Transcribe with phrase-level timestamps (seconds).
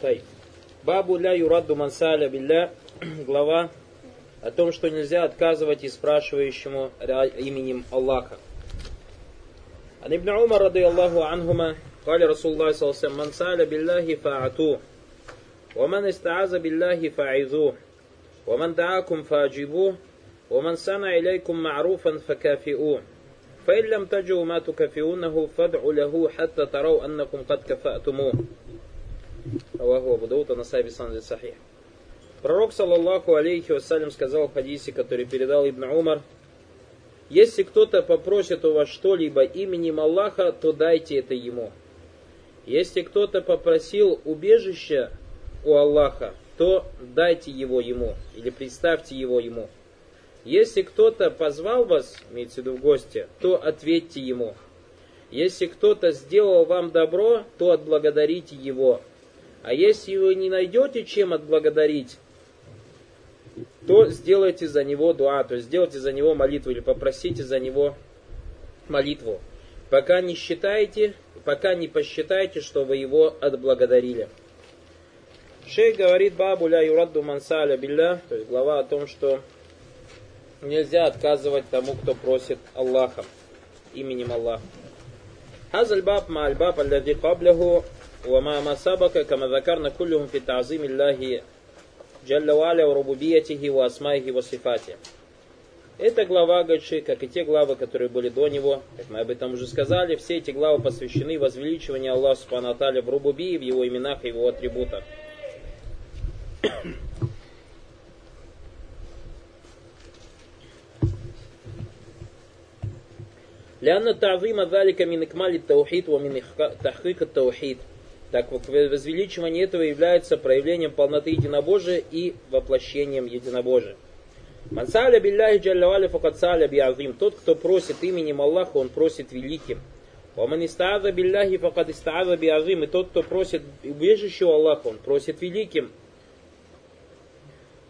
[0.00, 0.22] Тай.
[0.84, 2.72] Бабу ля юрадду мансаля билля.
[3.26, 3.70] Глава
[4.42, 6.90] о том, что нельзя отказывать и спрашивающему
[7.38, 8.38] именем Аллаха.
[10.02, 11.76] عن ابن عمر رضي الله عنهما
[12.06, 14.78] قال رسول الله صلى الله عليه وسلم من سأل بالله فأعطوه
[15.76, 17.74] ومن استعاذ بالله فأعذوه
[18.46, 19.94] ومن دعاكم فأجيبوه
[20.50, 23.02] ومن صنع إليكم معروفا فكافئوه
[23.66, 28.32] فإن لم تجوا ما تكافئونه فادعوا له حتى تروا أنكم قد كفأتموه
[29.79, 31.55] Аллаху Абудаута Насаби Санзи сахи.
[32.41, 36.21] Пророк, саллаллаху алейхи вассалям, сказал в хадисе, который передал Ибн Умар,
[37.29, 41.71] «Если кто-то попросит у вас что-либо именем Аллаха, то дайте это ему.
[42.65, 45.09] Если кто-то попросил убежище
[45.65, 49.69] у Аллаха, то дайте его ему, или представьте его ему.
[50.45, 54.55] Если кто-то позвал вас, имеется в виду в гости, то ответьте ему.
[55.29, 59.01] Если кто-то сделал вам добро, то отблагодарите его.
[59.67, 62.19] А если вы не найдете чем отблагодарить,
[63.85, 67.93] то сделайте за него дуа, то есть сделайте за него молитву или попросите за него
[68.87, 69.41] молитву,
[69.89, 74.29] пока не считаете, пока не посчитаете, что вы его отблагодарили.
[75.67, 79.41] Шей говорит Бабу ля юрадду мансаля билля, то есть глава о том, что
[80.61, 83.25] нельзя отказывать тому, кто просит Аллаха,
[83.93, 84.63] именем Аллаха.
[85.73, 86.79] Хазаль баб мааль баб
[88.28, 91.42] وما ما سبق كما ذكرنا كلهم في تعظيم الله
[92.24, 94.96] Джалля Валя Рубубиятихи Ва Асмайхи Ва Сифати.
[95.98, 99.54] Эта глава Гачи, как и те главы, которые были до него, как мы об этом
[99.54, 104.24] уже сказали, все эти главы посвящены возвеличиванию Аллаха Субхану Аталя в Рубубии, в его именах
[104.24, 105.04] и его атрибутах.
[113.82, 116.42] لأن التعظيم ذلك من إكمال التوحيد ومن
[116.84, 117.78] تحقيق التوحيد
[118.31, 123.95] так возвеличивание этого является проявлением полноты единобожия и воплощением единобожия.
[124.69, 127.13] Мансаля билляхи джаллавали факатсаля биазим.
[127.13, 129.79] Тот, кто просит именем Аллаха, он просит великим.
[130.35, 132.83] Ваман истааза билляхи факад истааза биазим.
[132.83, 135.89] И тот, кто просит убежище у Аллаха, он просит великим.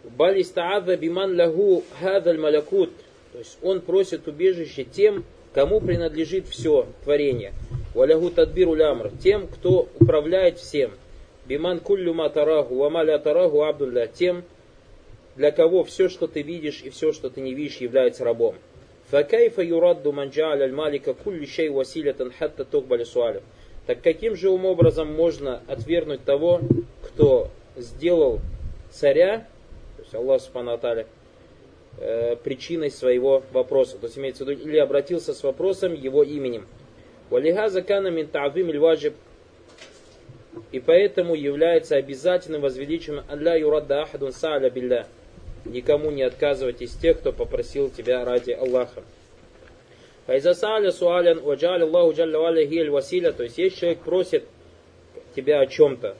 [0.04, 2.92] Баль истааза биман лаху хадаль малякут.
[3.32, 5.24] То есть он просит убежище тем,
[5.58, 7.52] кому принадлежит все творение.
[7.92, 9.10] Валягу тадбиру лямр.
[9.20, 10.92] Тем, кто управляет всем.
[11.48, 14.06] Биман куллю матараху, вамаля тараху абдулля.
[14.06, 14.44] Тем,
[15.34, 18.54] для кого все, что ты видишь и все, что ты не видишь, является рабом.
[19.10, 23.42] Факайфа юрадду манджа'аля аль-малика кулли шей василятан хатта тукбали суалю.
[23.88, 26.60] Так каким же ум образом можно отвергнуть того,
[27.02, 28.38] кто сделал
[28.92, 29.48] царя,
[29.96, 30.78] то есть Аллах Субхану
[32.00, 33.98] э, причиной своего вопроса.
[33.98, 36.66] То есть имеется в виду, или обратился с вопросом его именем.
[37.30, 38.28] Валихаза кана мин.
[40.72, 45.06] И поэтому является обязательным возвеличиванием «Алля юрадда ахадун са'аля билля».
[45.64, 49.02] Никому не отказывать из тех, кто попросил тебя ради Аллаха.
[50.26, 53.32] Файза са'аля суалян ваджа'аля Аллаху джалля валя василя.
[53.32, 54.44] То есть, если человек просит
[55.34, 56.16] тебя о чем-то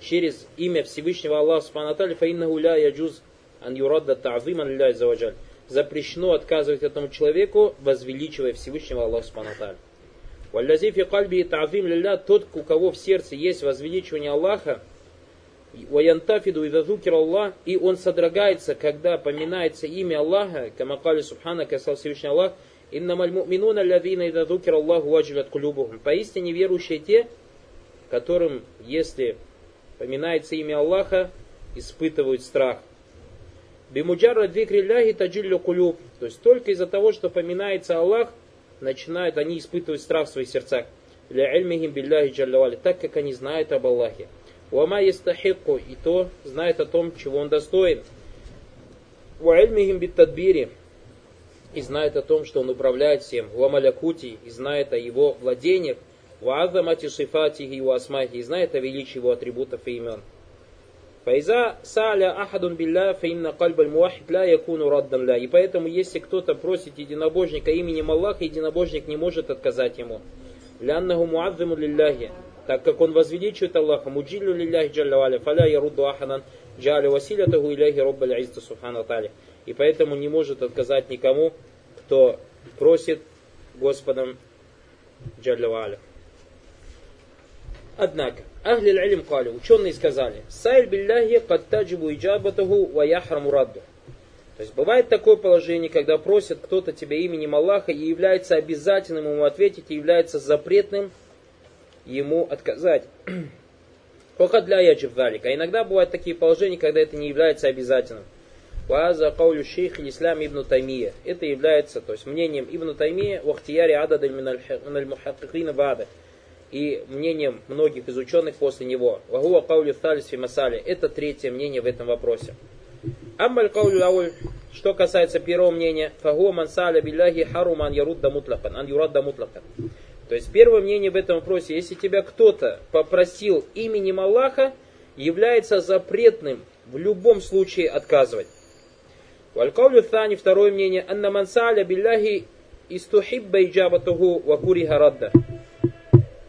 [0.00, 3.22] через имя Всевышнего Аллаха Субхану фаиннаху ля яджуз
[3.60, 5.34] ан юрадда та'зиман лилля
[5.68, 9.50] Запрещено отказывать этому человеку, возвеличивая Всевышнего Аллаха Субхану
[10.52, 14.80] Валлази фи кальби та'зим лилля, тот, у кого в сердце есть возвеличивание Аллаха,
[15.90, 21.96] ваянтафиду и зазукир Аллах, и он содрогается, когда поминается имя Аллаха, камакали субхана, как сказал
[21.96, 22.52] Всевышний Аллах,
[22.90, 25.98] иннамаль муминуна лавина и зазукир Аллаху вадживат кулюбухум.
[25.98, 27.28] Поистине верующие те,
[28.10, 29.36] которым, если
[29.98, 31.30] поминается имя Аллаха,
[31.74, 32.78] испытывают страх.
[33.90, 35.96] Бимуджарра двикрилляхи таджиллю кулюб.
[36.18, 38.32] То есть только из-за того, что поминается Аллах,
[38.80, 40.86] начинают они испытывать страх в своих сердцах.
[41.28, 44.28] Для ильмихим билляхи джаллавали, так как они знают об Аллахе.
[44.70, 48.02] Уама ястахикку, и то знает о том, чего он достоин.
[49.40, 50.70] Ва ильмихим биттадбири,
[51.74, 53.48] и знает о том, что он управляет всем.
[53.54, 55.98] Ва малякути, и знает о его владениях.
[56.40, 60.22] Ва азамати шифатихи и асмахи, и знает о величии его атрибутов и имен.
[61.26, 65.36] Файза саля ахадун билля фаинна кальбаль муахид ля якуну раддан ля.
[65.36, 70.20] И поэтому, если кто-то просит единобожника именем Аллаха, единобожник не может отказать ему.
[70.78, 72.30] Ляннаху муадзиму лилляхи.
[72.68, 76.44] Так как он возвеличивает Аллаха, муджиллю лилляхи джалля валя, фаля ярудду ахадан
[76.78, 79.32] джаля василятаху иляхи роббаль изда субхану тали.
[79.66, 81.52] И поэтому не может отказать никому,
[81.98, 82.38] кто
[82.78, 83.20] просит
[83.74, 84.38] Господом
[85.40, 85.98] джалля валя.
[87.96, 93.50] Однако, Ахли аль кали, ученые сказали, Сайль билляхи каттаджибу иджабатаху ва яхраму.
[93.50, 99.44] То есть бывает такое положение, когда просит кто-то тебя именем Аллаха и является обязательным ему
[99.44, 101.10] ответить, и является запретным
[102.06, 103.04] ему отказать.
[104.38, 105.18] Вахадля яджиб.
[105.18, 108.24] А иногда бывают такие положения, когда это не является обязательным.
[108.88, 111.12] Ваза каулю шейх ислам ибн Таймия.
[111.24, 116.06] Это является, то есть мнением ибн Таймия, вахтияри адад миналь мухаккина бада.
[116.72, 119.20] И мнением многих из ученых после него.
[119.28, 120.78] Вагуа каулю фи масале.
[120.78, 122.54] Это третье мнение в этом вопросе.
[123.38, 124.32] Аммаль каулю лауль.
[124.72, 128.76] Что касается первого мнения, фагуа мансаля билляхи харуман ярудда мутлакан.
[128.76, 129.62] Ан юрадда мутлакан.
[130.28, 134.72] То есть первое мнение в этом вопросе, если тебя кто-то попросил именем Аллаха,
[135.16, 138.48] является запретным в любом случае отказывать.
[139.54, 142.44] Валькаулю Thani, второе мнение, анна мансаля билляхи
[142.88, 145.32] истухибба иджабатуху вакуриха радда.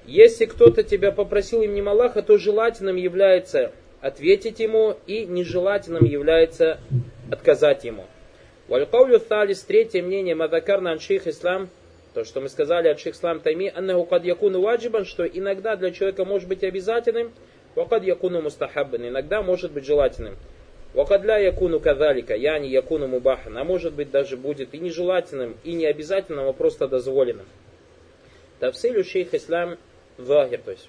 [0.08, 6.80] Если кто-то тебя попросил именем Аллаха, то желательным является ответить ему и нежелательным является
[7.30, 8.06] отказать ему.
[8.70, 11.70] Валькаулю Талис, третье мнение, Мадакарна Анших Ислам,
[12.14, 16.24] то, что мы сказали от Шейхслам Тайми, аннаху кад якуну ваджибан, что иногда для человека
[16.24, 17.34] может быть обязательным,
[17.76, 20.38] вакад якуну мустахаббан, иногда может быть желательным.
[20.94, 25.58] Вакад ля якуну кадалика, я не якуну мубахан, а может быть даже будет и нежелательным,
[25.66, 27.46] и не обязательным, а просто дозволенным.
[28.60, 29.78] Тавсилю шейх ислам
[30.19, 30.89] вагир, то есть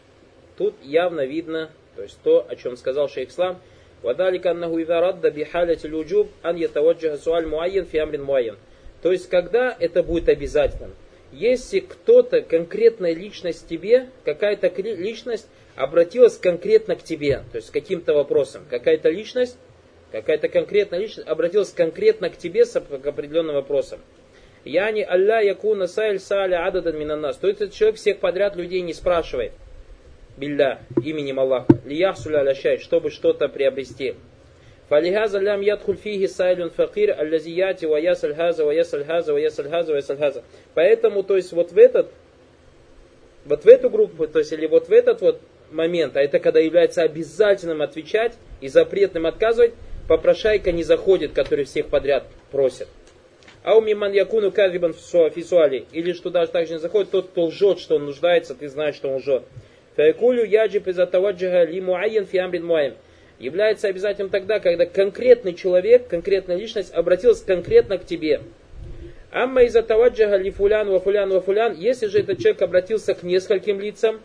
[0.58, 3.60] тут явно видно, то есть то, о чем сказал шейх ислам,
[4.04, 8.56] وذلك أنه إذا رد بحالة الوجوب أن يتوجه سؤال معين في أمر معين.
[9.02, 10.94] То есть, когда это будет обязательным.
[11.32, 18.14] Если кто-то, конкретная личность тебе, какая-то личность обратилась конкретно к тебе, то есть с каким-то
[18.14, 19.58] вопросом, какая-то личность,
[20.12, 24.00] какая-то конкретная личность обратилась конкретно к тебе с определенным вопросом.
[24.66, 27.38] Яни Алля Якуна Сайль Саля Ададан Минанас.
[27.38, 29.52] То есть этот человек всех подряд людей не спрашивает.
[30.38, 31.68] Билля, именем Аллаха.
[31.86, 34.16] Лияхсуля Алящай, чтобы что-то приобрести.
[34.90, 40.18] فلهذا لم يدخل فيه سائل فقير الذي ياتي ويسأل هذا ويسأل هذا ويسأل هذا ويسأل
[40.18, 40.44] هذا.
[40.76, 42.12] Поэтому, то есть вот в этот,
[43.46, 45.42] вот в эту группу, то есть или вот в этот вот
[45.72, 49.74] момент, а это когда является обязательным отвечать и запретным отказывать,
[50.08, 52.88] попрошайка не заходит, который всех подряд просит.
[53.69, 55.85] А у миман якуну кадрибан фисуали.
[55.93, 58.95] Или что даже так же не заходит тот, кто лжет, что он нуждается, ты знаешь,
[58.95, 59.43] что он лжет.
[59.95, 62.95] Фаякулю яджиб из атаваджига ли муайен фи муайен
[63.39, 68.41] является обязательным тогда, когда конкретный человек, конкретная личность обратилась конкретно к тебе.
[69.33, 74.23] Амма из-за таваджаха ли фулян, ва фулян, если же этот человек обратился к нескольким лицам,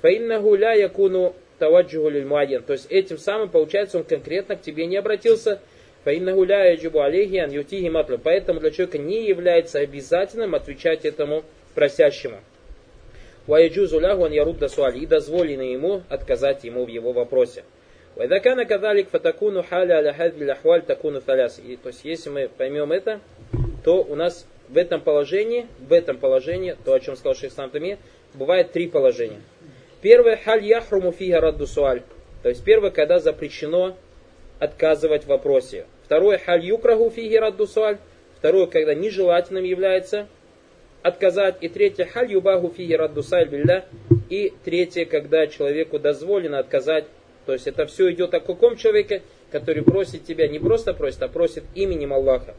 [0.00, 2.26] фаиннаху ля якуну таваджуху лиль
[2.66, 5.60] То есть этим самым, получается, он конкретно к тебе не обратился,
[8.24, 11.44] Поэтому для человека не является обязательным отвечать этому
[11.74, 12.38] просящему.
[13.46, 17.62] Ваяджузуляху он ярудда и дозволено ему отказать ему в его вопросе.
[18.16, 20.54] Вайдакана фатакуну халя аля хадвиль
[20.86, 21.56] такуну фаляс.
[21.82, 23.20] То есть, если мы поймем это,
[23.84, 27.98] то у нас в этом положении, в этом положении, то, о чем сказал Шейх Самтами,
[28.32, 29.42] бывает три положения.
[30.00, 32.00] Первое, халь яхруму фига радду суаль.
[32.42, 33.94] То есть, первое, когда запрещено
[34.58, 35.84] отказывать в вопросе.
[36.08, 37.68] Второе, халь фиги радду.
[38.38, 40.26] Второе, когда нежелательным является
[41.02, 41.58] отказать.
[41.60, 42.32] И третье, халь
[42.74, 43.84] фиги радду саль билля.
[44.30, 47.04] И третье, когда человеку дозволено отказать
[47.48, 51.28] то есть это все идет о каком человеке, который просит тебя, не просто просит, а
[51.28, 52.54] просит именем Аллаха.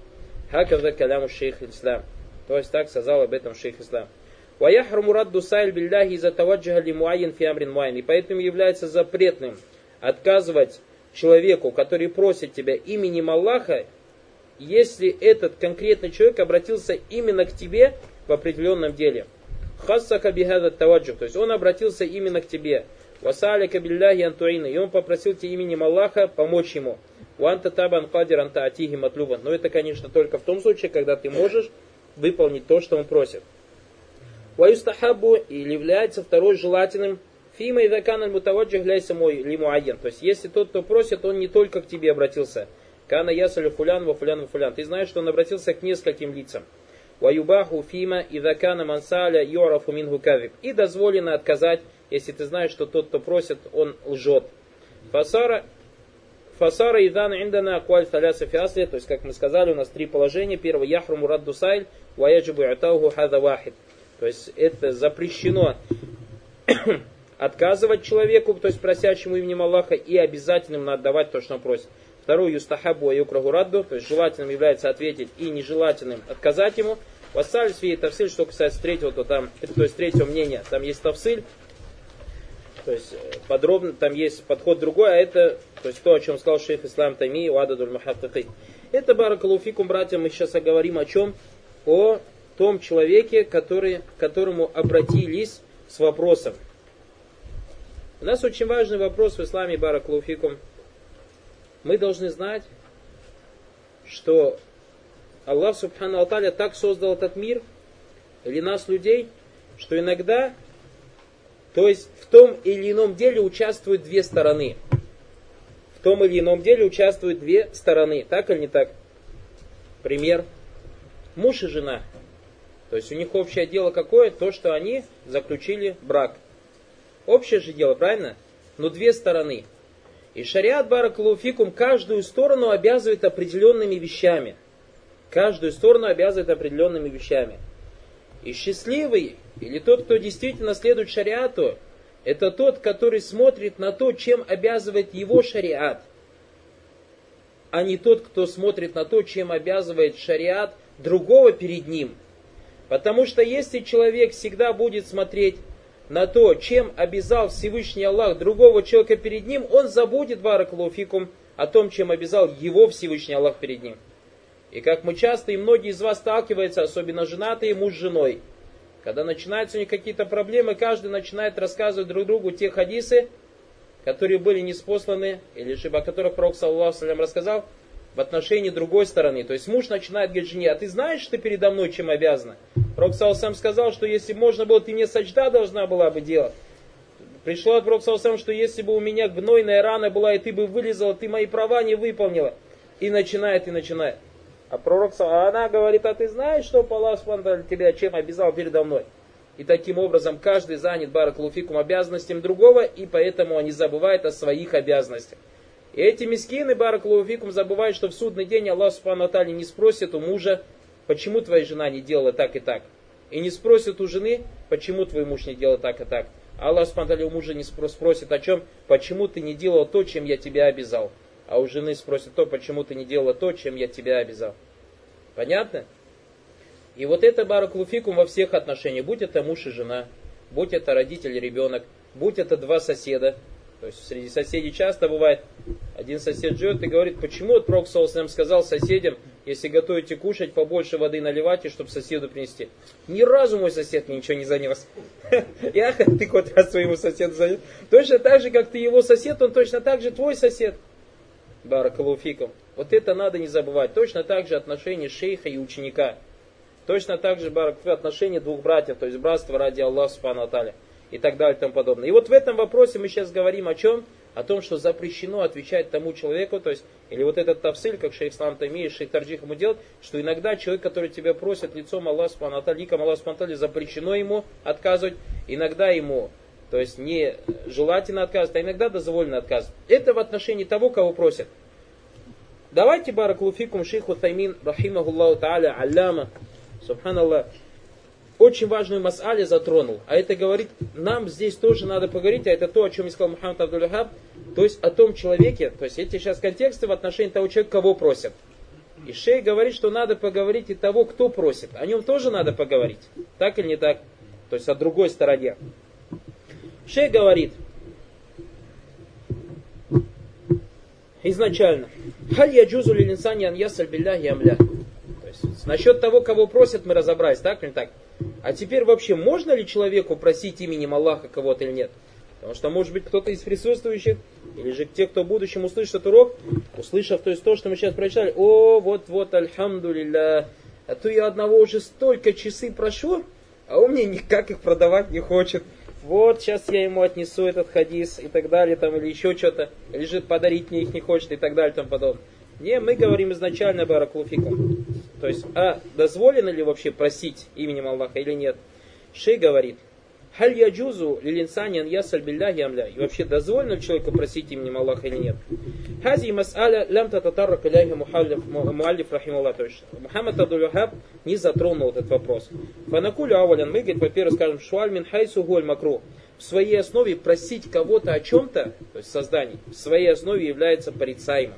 [0.49, 2.01] Хаказа каляму шейх ислам.
[2.47, 4.07] То есть так сказал об этом шейх ислам.
[4.57, 7.35] Ваяхруму радду сайль билляхи за таваджиха ли муайин
[7.71, 7.97] муайин.
[7.97, 9.59] И поэтому является запретным
[10.01, 10.81] отказывать
[11.13, 13.85] человеку, который просит тебя именем Аллаха,
[14.59, 17.95] если этот конкретный человек обратился именно к тебе
[18.27, 19.25] в определенном деле.
[19.79, 21.17] Хассака бихада таваджух.
[21.17, 22.85] То есть он обратился именно к тебе.
[23.21, 24.65] Васалика билляхи антуина.
[24.65, 26.97] И он попросил тебе именем Аллаха помочь ему.
[27.37, 29.39] Уанта табан кадир анта атихи матлубан.
[29.43, 31.69] Но это, конечно, только в том случае, когда ты можешь
[32.17, 33.41] выполнить то, что он просит.
[34.57, 37.19] Ваюстахабу или является второй желательным
[37.59, 39.97] Фима и закан мутаваджих ляйся мой лимуайен.
[39.97, 42.67] То есть, если тот, кто просит, он не только к тебе обратился.
[43.07, 44.73] Кана ясалю фулян во фулян во фулян.
[44.73, 46.63] Ты знаешь, что он обратился к нескольким лицам.
[47.19, 50.53] Ваюбаху фима и закана мансаля юрафу мингу кавик.
[50.63, 54.45] И дозволено отказать если ты знаешь, что тот, кто просит, он лжет.
[55.11, 55.63] Фасара,
[56.57, 60.57] фасара идан индана акваль таляса фиасли, то есть, как мы сказали, у нас три положения.
[60.57, 61.85] Первое, яхруму радду сайль,
[62.17, 63.75] ваяджибу атауху хада вахид.
[64.19, 65.75] То есть, это запрещено
[67.39, 71.87] отказывать человеку, то есть просящему именем Аллаха, и обязательным надо отдавать то, что он просит.
[72.21, 76.97] Второе, юстахабу аюкрагу радду, то есть желательным является ответить и нежелательным отказать ему.
[77.33, 81.43] Вассаль свей тавсиль, что касается третьего, то там, то есть третьего мнения, там есть тавсиль,
[82.85, 83.17] то есть э,
[83.47, 87.15] подробно, там есть подход другой, а это то, есть то о чем сказал шейх Ислам
[87.15, 88.47] Тайми у Ададуль Махаттахи.
[88.91, 91.35] Это Баракалуфикум, братья, мы сейчас оговорим о чем?
[91.85, 92.19] О
[92.57, 96.53] том человеке, который, к которому обратились с вопросом.
[98.21, 100.57] У нас очень важный вопрос в исламе Бараклауфикум.
[101.83, 102.63] Мы должны знать,
[104.05, 104.59] что
[105.45, 107.61] Аллах Субхану Алталя так создал этот мир,
[108.43, 109.29] или нас, людей,
[109.77, 110.53] что иногда,
[111.73, 114.75] то есть в том или ином деле участвуют две стороны.
[115.95, 118.25] В том или ином деле участвуют две стороны.
[118.27, 118.91] Так или не так?
[120.03, 120.43] Пример.
[121.37, 122.03] Муж и жена.
[122.89, 124.29] То есть у них общее дело какое?
[124.29, 126.35] То, что они заключили брак.
[127.29, 128.35] Общее же дело, правильно?
[128.79, 129.65] Но две стороны.
[130.33, 134.55] И шариат баракулуфикум каждую сторону обязывает определенными вещами.
[135.29, 137.59] Каждую сторону обязывает определенными вещами.
[138.43, 141.77] И счастливый, или тот, кто действительно следует шариату,
[142.23, 146.01] это тот, который смотрит на то, чем обязывает его шариат,
[147.69, 152.15] а не тот, кто смотрит на то, чем обязывает шариат другого перед ним.
[152.87, 155.57] Потому что если человек всегда будет смотреть
[156.09, 161.89] на то, чем обязал Всевышний Аллах другого человека перед ним, он забудет, баракалуфикум, о том,
[161.89, 163.97] чем обязал его Всевышний Аллах перед ним.
[164.71, 168.41] И как мы часто, и многие из вас сталкиваются, особенно женатые, муж с женой,
[169.03, 173.29] когда начинаются у них какие-то проблемы, каждый начинает рассказывать друг другу те хадисы,
[174.03, 177.65] которые были неспосланы, или же о которых Пророк, саллаху рассказал,
[178.15, 179.43] в отношении другой стороны.
[179.43, 182.57] То есть муж начинает говорить жене, а ты знаешь, что ты передо мной чем обязана?
[182.95, 186.53] Пророк сам сказал, что если можно было, ты мне сачда должна была бы делать.
[187.43, 190.67] Пришло от Пророка сам, что если бы у меня гнойная рана была, и ты бы
[190.67, 192.53] вылезала, ты мои права не выполнила.
[192.99, 194.17] И начинает, и начинает.
[194.69, 197.21] А пророк, а она говорит, а ты знаешь, что Аллах
[197.69, 199.05] тебя чем обязал передо мной?
[199.57, 205.39] И таким образом каждый занят баракулуфикум обязанностям другого, и поэтому они забывают о своих обязанностях.
[205.93, 210.19] И эти мискины, баракулуфикум, забывают, что в судный день Аллах Субхану Атали не спросит у
[210.19, 210.63] мужа,
[211.07, 212.83] почему твоя жена не делала так и так.
[213.31, 216.27] И не спросит у жены, почему твой муж не делал так и так.
[216.59, 220.25] А Аллах Субхану у мужа не спросит о чем, почему ты не делал то, чем
[220.25, 221.11] я тебя обязал.
[221.47, 224.53] А у жены спросит то, почему ты не делала то, чем я тебя обязал.
[225.35, 225.85] Понятно?
[226.95, 230.05] И вот это баракулуфикум во всех отношениях, будь это муж и жена,
[230.51, 233.35] будь это родитель и ребенок, будь это два соседа,
[233.79, 235.39] то есть среди соседей часто бывает,
[235.95, 241.21] один сосед живет и говорит, почему вот Пророк сказал соседям, если готовите кушать, побольше воды
[241.21, 242.67] наливайте, чтобы соседу принести.
[243.07, 244.85] Ни разу мой сосед мне ничего не занес.
[245.73, 247.59] Я ты хоть раз своему соседу занес.
[247.89, 250.75] Точно так же, как ты его сосед, он точно так же твой сосед.
[251.63, 252.51] Баракалуфиком.
[252.75, 253.93] Вот это надо не забывать.
[253.93, 256.17] Точно так же отношения шейха и ученика.
[256.85, 260.73] Точно так же отношения двух братьев, то есть братство ради Аллаха Субхану Аталя
[261.11, 262.07] и так далее и тому подобное.
[262.07, 264.05] И вот в этом вопросе мы сейчас говорим о чем?
[264.35, 268.33] О том, что запрещено отвечать тому человеку, то есть, или вот этот тавсиль, как шейх
[268.33, 272.33] Ислам Тами и шейх Тарджих ему делать, что иногда человек, который тебя просит лицом Аллаха
[272.33, 275.15] Субхану ликом Аллаха Субхану запрещено ему отказывать,
[275.47, 276.29] иногда ему,
[276.69, 277.35] то есть не
[277.65, 279.75] желательно отказывать, а иногда дозволено отказывать.
[279.87, 281.47] Это в отношении того, кого просят.
[282.71, 286.29] Давайте, бараклуфикум, шейху Таймин, рахимахуллаху та'аля, алляма,
[286.85, 287.47] субханаллах,
[288.39, 289.99] очень важную мас'али затронул.
[290.07, 293.31] А это говорит, нам здесь тоже надо поговорить, а это то, о чем я сказал
[293.31, 294.11] Мухаммад Абдуллахаб,
[294.55, 297.93] то есть о том человеке, то есть эти сейчас контексты в отношении того человека, кого
[297.93, 298.33] просят.
[299.05, 301.69] И шей говорит, что надо поговорить и того, кто просит.
[301.75, 302.99] О нем тоже надо поговорить.
[303.37, 303.99] Так или не так?
[304.49, 305.55] То есть о другой стороне.
[306.87, 307.53] Шей говорит,
[311.23, 311.89] изначально,
[312.35, 314.55] халь яджузу лилинсани ан ясаль билляхи амля.
[314.55, 317.89] То есть насчет того, кого просят, мы разобрались, так или не так?
[318.43, 321.91] А теперь вообще можно ли человеку просить именем Аллаха кого-то или нет?
[322.39, 324.17] Потому что, может быть, кто-то из присутствующих,
[324.57, 326.35] или же те, кто в будущем услышит этот урок,
[326.77, 330.47] услышав то есть то, что мы сейчас прочитали, о, вот-вот, альхамдулилля,
[330.87, 333.25] а то я одного уже столько часы прошу,
[333.67, 335.63] а он мне никак их продавать не хочет.
[336.03, 340.21] Вот, сейчас я ему отнесу этот хадис и так далее, там, или еще что-то, же
[340.21, 342.23] подарить мне их не хочет и так далее, тому подобное.
[342.61, 344.85] Не, мы говорим изначально бараклуфикум.
[345.19, 348.55] То есть, а дозволено ли вообще просить именем Аллаха или нет?
[349.13, 349.77] Шей говорит,
[350.37, 352.85] Халь яджузу лилинсаниян ясаль билляхи амля.
[352.85, 355.35] И вообще дозволено человеку просить именем Аллаха или нет?
[356.03, 359.57] Хази мас'аля лям тататаррак иляхи муаллиф рахималлах.
[359.57, 360.69] То есть Мухаммад Абдул
[361.25, 362.49] не затронул этот вопрос.
[362.87, 363.71] Фанакулю авалян.
[363.71, 366.01] Мы, говорит, во-первых, скажем, шуаль мин хайсу гуаль макру.
[366.37, 371.57] В своей основе просить кого-то о чем-то, то есть создании, в своей основе является порицаемым.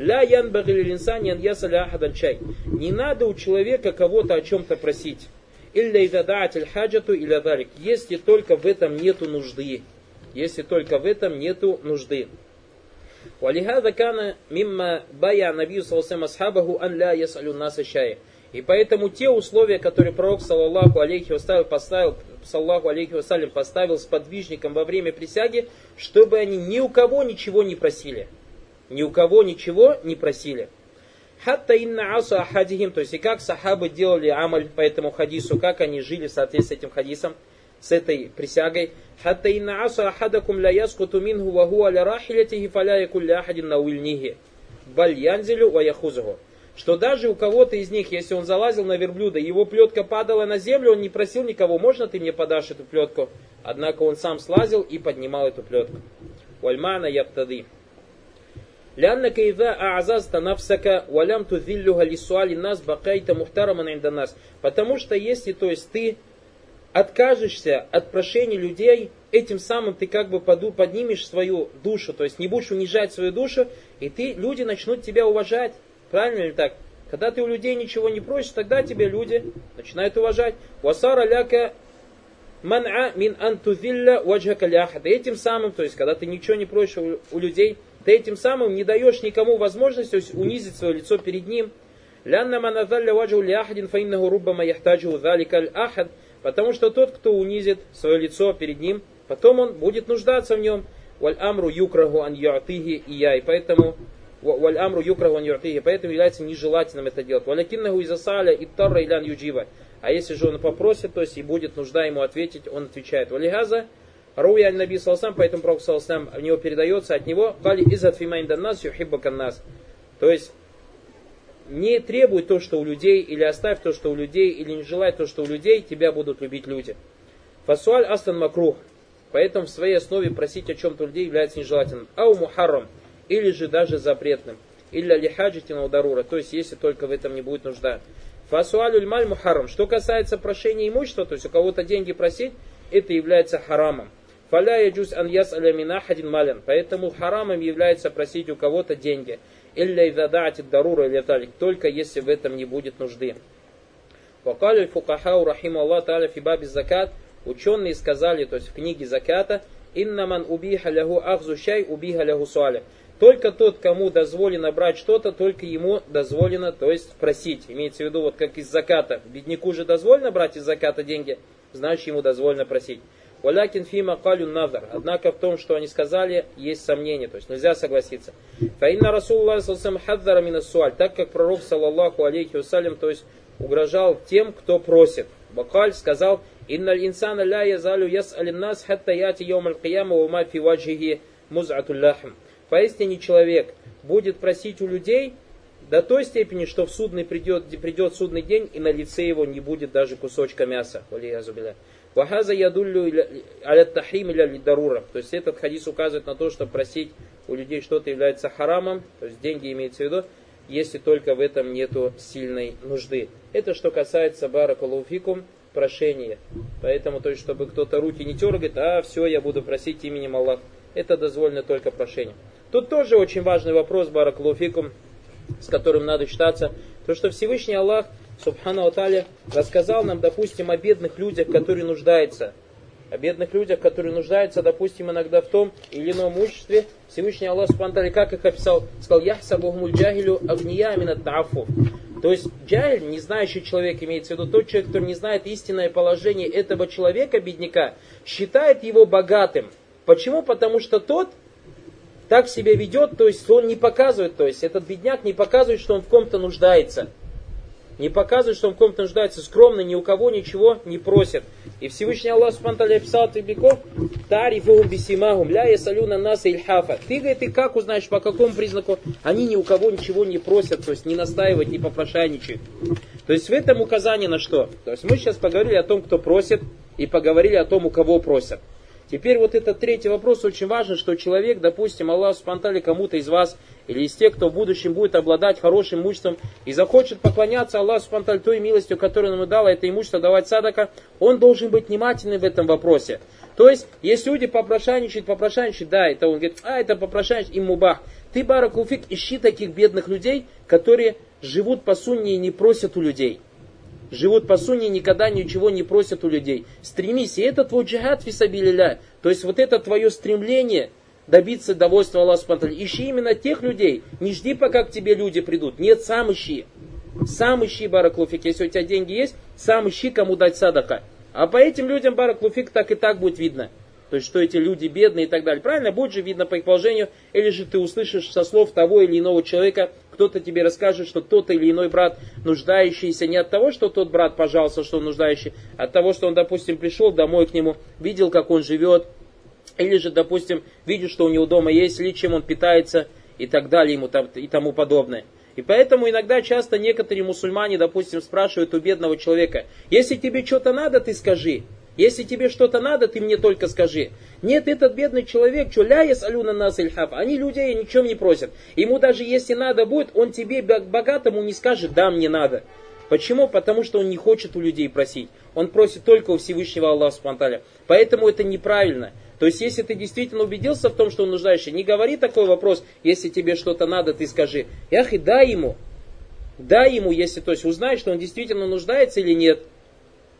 [0.00, 2.38] Ля ян багилинсан ян ясаля чай.
[2.64, 5.28] Не надо у человека кого-то о чем-то просить.
[5.74, 7.68] Илля идадаатель хаджату или дарик.
[7.76, 9.82] Если только в этом нету нужды.
[10.32, 12.28] Если только в этом нету нужды.
[13.42, 18.16] Валихада кана мимма бая набию саласам асхабаху ан ля ясалю наса шай.
[18.54, 24.06] И поэтому те условия, которые пророк, саллаллаху алейхи вассалям, поставил, саллаху алейхи вассалям, поставил с
[24.06, 28.28] подвижником во время присяги, чтобы они ни у кого ничего не просили.
[28.90, 30.68] Ни у кого ничего не просили.
[31.44, 35.80] Хатта инна аса ахадихим, то есть и как сахабы делали амаль по этому хадису, как
[35.80, 37.34] они жили в соответствии с этим хадисом,
[37.80, 38.90] с этой присягой.
[39.22, 44.36] Хатта инна аса ахадакум ля яскуту минху ва хуа ля рахилятихи фаля якулля ахадин науильнихи.
[44.94, 45.82] Баль янзелю ва.
[46.76, 50.58] Что даже у кого-то из них, если он залазил на верблюда, его плетка падала на
[50.58, 53.28] землю, он не просил никого, можно ты мне подашь эту плетку?
[53.62, 55.96] Однако он сам слазил и поднимал эту плетку.
[56.60, 57.66] Вальмана яптады.
[58.99, 64.35] لأنك إذا أعززت نفسك ولم تذلها لسؤال الناس بقيت محترما عند الناس.
[64.61, 66.17] Потому что если, то есть ты
[66.93, 72.47] откажешься от прошения людей, этим самым ты как бы поднимешь свою душу, то есть не
[72.47, 73.67] будешь унижать свою душу,
[73.99, 75.73] и ты, люди начнут тебя уважать.
[76.09, 76.73] Правильно ли так?
[77.11, 79.43] Когда ты у людей ничего не просишь, тогда тебя люди
[79.75, 80.55] начинают уважать.
[80.81, 81.73] Васара ляка
[82.63, 85.05] ман'a мин антузилля ваджака ляхад.
[85.05, 86.97] Этим самым, то есть когда ты ничего не просишь
[87.31, 91.70] у людей, ты этим самым не даешь никому возможности унизить свое лицо перед ним.
[96.42, 100.84] Потому что тот, кто унизит свое лицо перед ним, потом он будет нуждаться в нем.
[101.18, 103.34] Валь амру юкраху ан и я.
[103.36, 103.96] И поэтому
[104.40, 105.44] валь амру юкраху ан.
[105.84, 107.46] Поэтому является нежелательным это делать.
[107.46, 109.66] Валякиннаху изасаля и тарра илян юджива.
[110.00, 113.30] А если же он попросит, то есть и будет нужда ему ответить, он отвечает.
[113.30, 113.86] Валихаза
[114.42, 118.82] Руя аль Наби Салсам, поэтому Пророк Салсам, в него передается от него, Кали фимайн нас
[119.24, 119.62] нас.
[120.18, 120.52] То есть,
[121.68, 125.12] не требуй то, что у людей, или оставь то, что у людей, или не желай
[125.12, 126.96] то, что у людей, тебя будут любить люди.
[127.66, 128.76] Фасуаль астан макрух.
[129.30, 132.08] Поэтому в своей основе просить о чем-то людей является нежелательным.
[132.16, 132.88] Ау мухаррам.
[133.28, 134.56] Или же даже запретным.
[134.90, 136.24] Или лихаджитина ударура.
[136.24, 138.00] То есть, если только в этом не будет нужда.
[138.48, 139.68] Фасуалюль маль мухаррам.
[139.68, 142.52] Что касается прошения имущества, то есть у кого-то деньги просить,
[142.90, 144.08] это является харамом.
[144.50, 145.54] Фаля яджус ан яс
[146.06, 146.62] хадин малин.
[146.66, 149.38] Поэтому харамом является просить у кого-то деньги.
[149.76, 151.50] Илля идадаати дарура или талик.
[151.58, 153.36] Только если в этом не будет нужды.
[154.44, 157.12] Вакалю фукахау рахиму Аллах та'аля фибаби закат.
[157.46, 159.62] Ученые сказали, то есть в книге заката,
[159.94, 162.82] иннаман убиха лягу ахзу шай убиха лягу суаля.
[163.18, 167.64] Только тот, кому дозволено брать что-то, только ему дозволено, то есть просить.
[167.68, 169.20] Имеется в виду, вот как из заката.
[169.26, 171.38] Бедняку же дозволено брать из заката деньги,
[171.72, 173.00] значит ему дозволено просить.
[173.42, 174.84] Валякин фима калю назар.
[174.92, 178.32] Однако в том, что они сказали, есть сомнения, то есть нельзя согласиться.
[178.78, 183.24] Фаинна Расулуллах салсам хаддара минасуаль, так как пророк, саллаллаху алейхи вассалям, то есть
[183.58, 185.26] угрожал тем, кто просит.
[185.50, 190.58] Бакаль сказал, инналь инсана ля язалю яс нас хатта яти йом аль кияма ума фи
[190.58, 192.34] ваджихи муз'атуль лахм.
[192.68, 195.34] Поистине человек будет просить у людей
[195.90, 199.58] до той степени, что в судный придет, придет судный день, и на лице его не
[199.58, 201.02] будет даже кусочка мяса.
[202.14, 203.26] Вахаза ядуллю
[203.64, 205.04] аля тахрим или дарура.
[205.12, 207.12] То есть этот хадис указывает на то, что просить
[207.46, 210.24] у людей что-то является харамом, то есть деньги имеется в виду,
[210.68, 213.28] если только в этом нету сильной нужды.
[213.52, 216.38] Это что касается баракалуфикум, прошения.
[216.82, 220.62] Поэтому, то есть, чтобы кто-то руки не тергает, а все, я буду просить именем Аллаха.
[220.94, 222.34] Это дозволено только прошение.
[222.72, 224.92] Тут тоже очень важный вопрос, баракалуфикум,
[225.60, 226.72] с которым надо считаться.
[227.06, 228.06] То, что Всевышний Аллах
[228.42, 232.54] Субхану Аталя рассказал нам, допустим, о бедных людях, которые нуждаются.
[233.10, 236.86] О бедных людях, которые нуждаются, допустим, иногда в том или ином имуществе.
[237.08, 238.84] Всевышний Аллах Субхану как их описал?
[239.00, 241.66] Сказал, яхса бухмуль джахилю агния минат та'афу.
[242.22, 245.90] То есть джахиль, не знающий человек, имеется в виду тот человек, который не знает истинное
[245.90, 249.70] положение этого человека, бедняка, считает его богатым.
[250.06, 250.42] Почему?
[250.42, 251.28] Потому что тот
[252.28, 255.94] так себя ведет, то есть он не показывает, то есть этот бедняк не показывает, что
[255.94, 257.08] он в ком-то нуждается
[258.00, 261.44] не показывает, что он в ком-то нуждается скромно, ни у кого ничего не просит.
[261.80, 263.78] И Всевышний Аллах Субтитры описал от беков,
[264.28, 266.98] тарифухум бисимахум, ля ясалюна нас ильхафа.
[267.06, 268.98] Ты, говорит, ты как узнаешь, по какому признаку?
[269.22, 272.60] Они ни у кого ничего не просят, то есть не настаивают, не попрошайничают.
[273.26, 274.68] То есть в этом указание на что?
[274.84, 276.62] То есть мы сейчас поговорили о том, кто просит,
[276.96, 278.60] и поговорили о том, у кого просят.
[279.10, 283.58] Теперь вот этот третий вопрос очень важен, что человек, допустим, Аллах спонтали кому-то из вас,
[283.88, 288.38] или из тех, кто в будущем будет обладать хорошим имуществом, и захочет поклоняться Аллаху спонтали
[288.38, 292.68] той милостью, которую ему дала это имущество, давать садака, он должен быть внимательным в этом
[292.68, 293.18] вопросе.
[293.56, 298.00] То есть, если люди попрошайничают, попрошайничают, да, это он говорит, а, это попрошайничать, им мубах.
[298.32, 303.40] Ты, Баракулфик, ищи таких бедных людей, которые живут по сунне и не просят у людей
[304.10, 306.66] живут по сунне, никогда ничего не просят у людей.
[306.82, 309.00] Стремись, и это твой джихад фисабилиля.
[309.22, 310.90] То есть вот это твое стремление
[311.26, 312.58] добиться довольства Аллаха.
[312.66, 314.02] Ищи именно тех людей.
[314.20, 315.78] Не жди, пока к тебе люди придут.
[315.78, 316.66] Нет, сам ищи.
[317.26, 318.44] Сам ищи бараклуфик.
[318.44, 321.02] Если у тебя деньги есть, сам ищи, кому дать садака.
[321.32, 323.70] А по этим людям бараклуфик так и так будет видно.
[324.10, 325.62] То есть, что эти люди бедные и так далее.
[325.62, 325.92] Правильно?
[325.92, 327.08] Будет же видно по их положению.
[327.32, 329.90] Или же ты услышишь со слов того или иного человека,
[330.20, 334.36] кто-то тебе расскажет, что тот или иной брат нуждающийся не от того, что тот брат
[334.36, 338.30] пожаловался, что он нуждающий, а от того, что он, допустим, пришел домой к нему, видел,
[338.30, 339.06] как он живет,
[339.78, 343.70] или же, допустим, видит, что у него дома есть, или чем он питается, и так
[343.70, 345.24] далее, ему там, и тому подобное.
[345.56, 351.00] И поэтому иногда часто некоторые мусульмане, допустим, спрашивают у бедного человека, если тебе что-то надо,
[351.00, 351.62] ты скажи.
[352.00, 354.08] Если тебе что-то надо, ты мне только скажи.
[354.40, 358.52] Нет, этот бедный человек, что ля алюна нас ильхаф, они людей ни чем не просят.
[358.74, 362.62] Ему даже если надо будет, он тебе богатому не скажет, да, мне надо.
[363.10, 363.48] Почему?
[363.48, 365.28] Потому что он не хочет у людей просить.
[365.54, 367.60] Он просит только у Всевышнего Аллаха Субтитры.
[367.86, 369.12] Поэтому это неправильно.
[369.38, 372.82] То есть, если ты действительно убедился в том, что он нуждающий, не говори такой вопрос,
[373.02, 374.64] если тебе что-то надо, ты скажи.
[374.90, 375.76] Ях, и дай ему.
[376.56, 379.60] Дай ему, если, то есть, узнай, что он действительно нуждается или нет.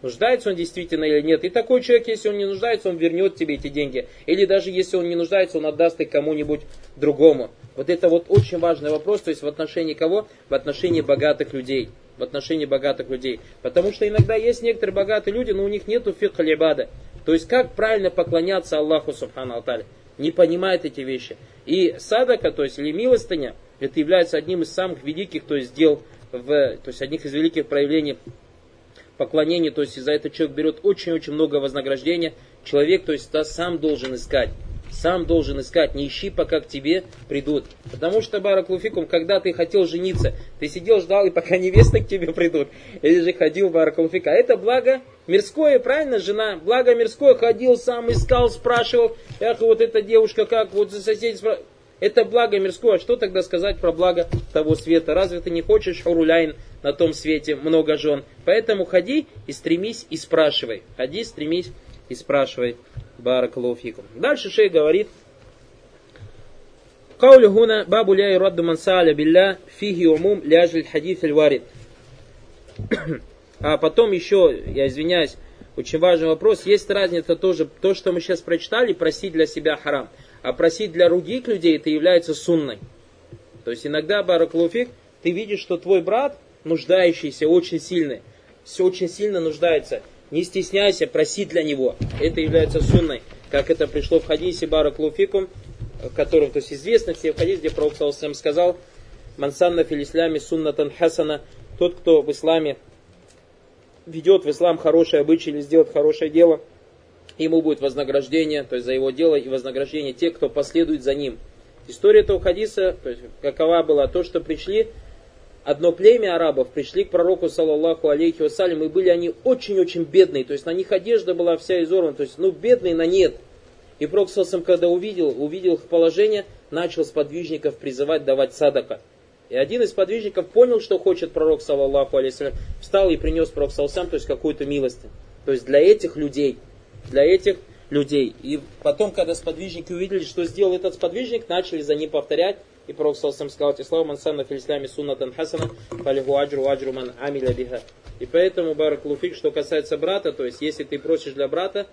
[0.02, 1.44] Нуждается он действительно или нет.
[1.44, 4.06] И такой человек, если он не нуждается, он вернет тебе эти деньги.
[4.26, 6.62] Или даже если он не нуждается, он отдаст их кому-нибудь
[6.96, 7.50] другому.
[7.76, 10.26] Вот это вот очень важный вопрос, то есть в отношении кого?
[10.48, 11.90] В отношении богатых людей.
[12.16, 13.40] В отношении богатых людей.
[13.62, 16.88] Потому что иногда есть некоторые богатые люди, но у них нету фикха либада.
[17.24, 19.84] То есть как правильно поклоняться Аллаху Субхану Алталя.
[20.18, 21.36] Не понимает эти вещи.
[21.66, 26.02] И садака, то есть или милостыня, это является одним из самых великих, то есть дел,
[26.32, 28.18] в, то есть одних из великих проявлений
[29.20, 32.32] поклонения, то есть за это человек берет очень-очень много вознаграждения.
[32.64, 34.48] Человек, то есть да, сам должен искать.
[34.90, 37.66] Сам должен искать, не ищи, пока к тебе придут.
[37.92, 42.32] Потому что, Баракулуфикум, когда ты хотел жениться, ты сидел, ждал, и пока невесты к тебе
[42.32, 42.68] придут.
[43.02, 44.30] Или же ходил, Баракулуфика.
[44.30, 46.56] А это благо мирское, правильно, жена?
[46.56, 49.18] Благо мирское, ходил сам, искал, спрашивал.
[49.38, 51.66] Эх, вот эта девушка как, вот за соседей спрашивал.
[51.99, 52.95] Это благо мирское.
[52.95, 55.13] А что тогда сказать про благо того света?
[55.13, 58.23] Разве ты не хочешь хуруляйн на том свете много жен?
[58.43, 60.83] Поэтому ходи и стремись и спрашивай.
[60.97, 61.71] Ходи, стремись
[62.09, 62.75] и спрашивай.
[63.17, 64.05] Баракалуфикум.
[64.15, 65.07] Дальше шей говорит,
[67.17, 71.61] قول هنا باب لا يرد من سأل بالله فيه عموم لأجل الحديث الوارد.
[73.61, 75.37] А потом еще, я извиняюсь,
[75.77, 76.65] очень важный вопрос.
[76.65, 80.09] Есть разница тоже, то, что мы сейчас прочитали, просить для себя харам.
[80.42, 82.78] А просить для других людей, это является сунной.
[83.64, 84.88] То есть иногда, Бараклуфик,
[85.22, 88.22] ты видишь, что твой брат, нуждающийся, очень сильный,
[88.64, 90.02] все очень сильно нуждается.
[90.30, 91.96] Не стесняйся, проси для него.
[92.20, 95.48] Это является сунной, как это пришло в хадисе Бараклуфикум,
[96.02, 98.76] в котором, то есть известно все в хадисе, где Пророк Салсам сказал,
[99.36, 101.42] Мансанна фил исламе суннатан хасана,
[101.78, 102.76] тот, кто в исламе
[104.06, 106.60] ведет в ислам хорошее обычай или сделает хорошее дело,
[107.44, 111.38] ему будет вознаграждение, то есть за его дело и вознаграждение тех, кто последует за ним.
[111.88, 114.88] История этого хадиса, то есть какова была, то, что пришли
[115.64, 120.52] одно племя арабов пришли к пророку, саллаллаху алейхи вассалям, и были они очень-очень бедные, то
[120.52, 123.36] есть на них одежда была вся изорвана, то есть, ну, бедные на нет.
[123.98, 124.30] И пророк,
[124.64, 129.00] когда увидел, увидел их положение, начал сподвижников призывать давать садака.
[129.50, 134.10] И один из подвижников понял, что хочет пророк, саллаллаху алейхи встал и принес пророк, саллаллаху
[134.10, 135.00] то есть какую-то милость.
[135.44, 136.56] То есть для этих людей,
[137.10, 137.56] для этих
[137.90, 138.34] людей.
[138.42, 143.16] И потом, когда сподвижники увидели, что сделал этот сподвижник, начали за ним повторять, и пророк
[143.16, 147.82] Салсам сказал, Тислава мансанна фил исламе суннатан хасана, фалиху аджру аджру ман амиля биха.
[148.18, 151.86] И поэтому, баракулуфик, что касается брата, то есть если ты просишь для брата,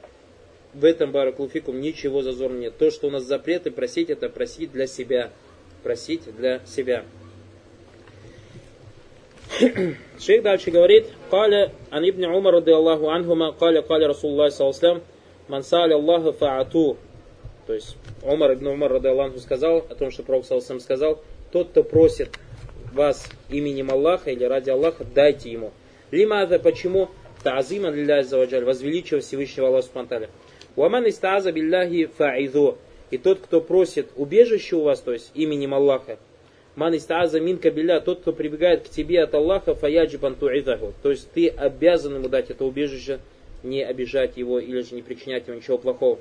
[0.73, 2.77] в этом баракулуфикум ничего зазорного нет.
[2.77, 5.32] То, что у нас запреты просить, это просить для себя.
[5.84, 7.06] Просить для себя.
[10.20, 15.02] Шейх дальше говорит, «Каля ан ибн Умар, рады Аллаху анхума, каля каля Расулуллах, салласлам,
[15.48, 16.98] ман сали Аллаха фаату».
[17.65, 21.70] То есть Умар ибн Умар, рады Аллаху, сказал о том, что Пророк, салласлам, сказал, «Тот,
[21.70, 22.30] кто просит
[22.93, 25.72] вас именем Аллаха или ради Аллаха, дайте ему».
[26.12, 27.10] Лимаза, почему?
[27.43, 30.30] Таазима лилля заваджаль, возвеличивая Всевышнего Аллаха Субтитры.
[30.76, 32.78] Уаман истааза билляхи фаизу.
[33.10, 36.17] И тот, кто просит убежище у вас, то есть именем Аллаха,
[36.77, 40.93] ман истаза минка билля, тот, кто прибегает к тебе от Аллаха, фаяджибан ту'идаху.
[41.01, 43.19] То есть ты обязан ему дать это убежище,
[43.63, 46.19] не обижать его или же не причинять ему ничего плохого.